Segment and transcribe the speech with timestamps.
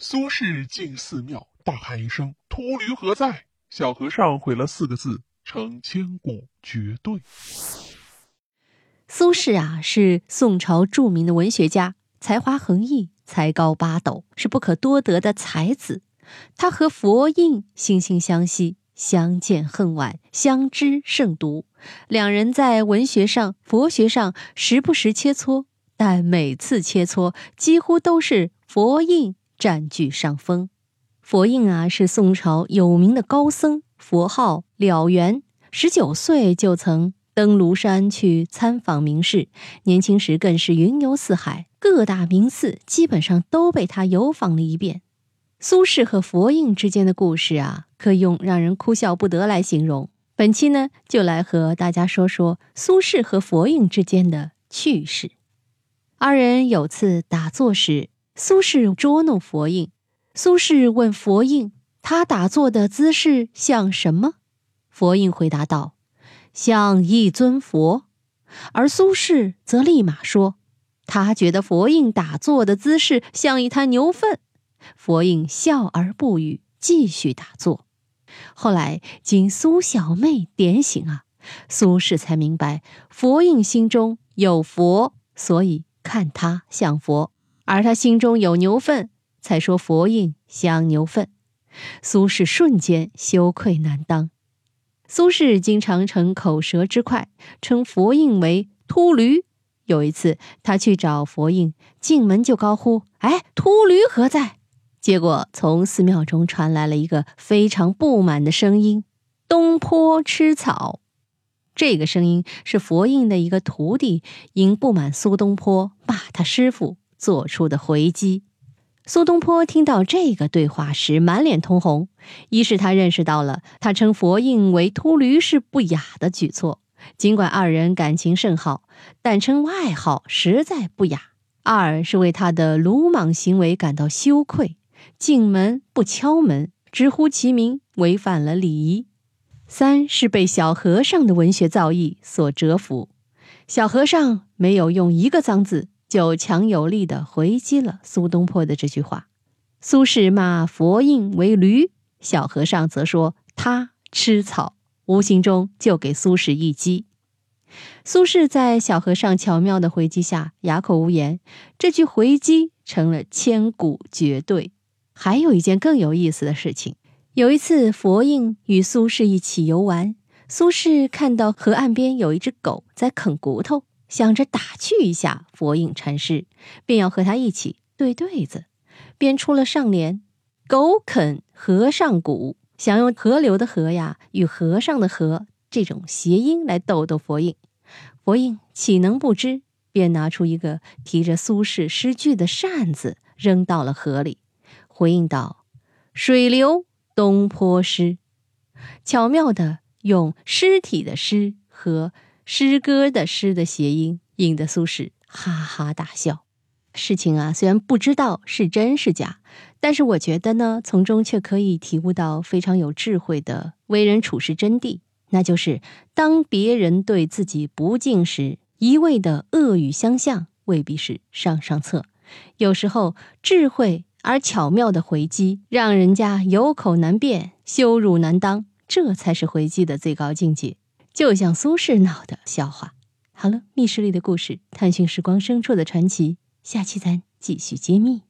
[0.00, 7.20] 苏轼进寺庙，大喊一声：“秃驴何在？”小和尚回了四个字，成千古绝对。
[9.08, 16.02] 苏轼啊，是宋朝著名的文学家，才华横溢，才高八斗，是不可多得的才子。
[16.56, 21.66] 他和佛印惺惺相惜，相见恨晚，相知胜读。
[22.06, 25.64] 两人在文学上、佛学上时不时切磋，
[25.96, 30.70] 但每次切磋几乎都是佛印占据上风。
[31.20, 35.42] 佛印啊，是宋朝有名的高僧，佛号了缘。
[35.70, 39.48] 十九岁就曾登庐山去参访名士，
[39.82, 45.02] 年轻时更是云游四海，各大名寺基本上都被他游访了一遍。
[45.60, 50.08] 苏轼和佛印之间的故事啊，可用让人哭笑不得来形容。
[50.34, 55.32] 本期呢，就来和大家说说苏轼和佛印之间的趣事。
[56.16, 59.90] 二人有次打坐时，苏轼捉弄佛印。
[60.32, 64.34] 苏轼问佛印：“他打坐的姿势像什么？”
[64.88, 65.94] 佛印回答道
[66.54, 68.04] ：“像一尊佛。”
[68.72, 70.54] 而苏轼则立马说
[71.04, 74.38] ：“他觉得佛印打坐的姿势像一滩牛粪。”
[74.96, 77.84] 佛印笑而不语，继续打坐。
[78.54, 81.24] 后来经苏小妹点醒啊，
[81.68, 87.32] 苏轼才明白佛印心中有佛，所以看他像佛；
[87.68, 89.10] 而他心中有牛粪。
[89.40, 91.28] 才说佛印像牛粪，
[92.02, 94.30] 苏轼瞬间羞愧难当。
[95.06, 97.28] 苏轼经常逞口舌之快，
[97.62, 99.44] 称佛印为秃驴。
[99.84, 104.56] 有一次，他去找佛印，进门就高呼：“哎，秃驴何在？”
[105.00, 109.04] 结果从寺庙中传来了一个非常不满的声音
[109.48, 111.00] ：“东坡吃草。”
[111.74, 118.44] 这个声音是佛印的一个徒弟因不满苏东坡骂他师傅做出的回击。
[119.04, 122.08] 苏东坡听到这个对话时，满脸通红。
[122.50, 126.80] 一是他认识到了他称佛印为秃驴是不雅的举措，
[127.16, 128.82] 尽管二人感情甚好，
[129.22, 131.18] 但称外号实在不雅；
[131.62, 134.76] 二是为他的鲁莽行为感到羞愧，
[135.18, 139.06] 进门不敲门，直呼其名，违反了礼仪；
[139.66, 143.08] 三是被小和尚的文学造诣所折服，
[143.66, 145.88] 小和尚没有用一个脏字。
[146.08, 149.28] 就强有力地回击了苏东坡的这句话。
[149.80, 154.74] 苏轼骂佛印为驴，小和尚则说他吃草，
[155.06, 157.06] 无形中就给苏轼一击。
[158.04, 161.38] 苏轼在小和尚巧妙的回击下哑口无言，
[161.78, 164.72] 这句回击成了千古绝对。
[165.12, 166.96] 还有一件更有意思的事情，
[167.34, 170.16] 有一次佛印与苏轼一起游玩，
[170.48, 173.84] 苏轼看到河岸边有一只狗在啃骨头。
[174.08, 176.46] 想着打趣一下佛印禅师，
[176.86, 178.64] 便要和他一起对对子，
[179.18, 180.22] 便出了上联
[180.66, 187.54] ：“狗啃和尚骨”，想用河流的“河”呀与和尚的“和”这种谐音来逗逗佛印。
[188.24, 189.60] 佛印岂能不知，
[189.92, 194.38] 便拿出一个提着苏轼诗句的扇子扔到了河里，
[194.86, 195.64] 回应道
[196.14, 198.16] ：“水流东坡诗。”
[199.04, 202.12] 巧妙地用尸体的“尸”和。
[202.50, 206.44] 诗歌的“诗”的谐音，引得苏轼哈哈大笑。
[206.94, 209.40] 事情啊，虽然不知道是真是假，
[209.80, 215.82] 但是我觉得呢，从中却可以体悟到非常有智慧的为人处事真谛，那就是
[216.14, 222.06] 当别人对自己不敬时，一味的恶语相向，未必是上上策。
[222.56, 230.78] 有时候，智慧而巧妙的回击，让人家有口难辩，羞辱难当，这才是回击的最高境界。
[231.18, 232.94] 就像苏轼闹的笑话。
[233.32, 238.27] 好了，密室里的故事，探寻时光深处的传奇，下期咱继续揭秘。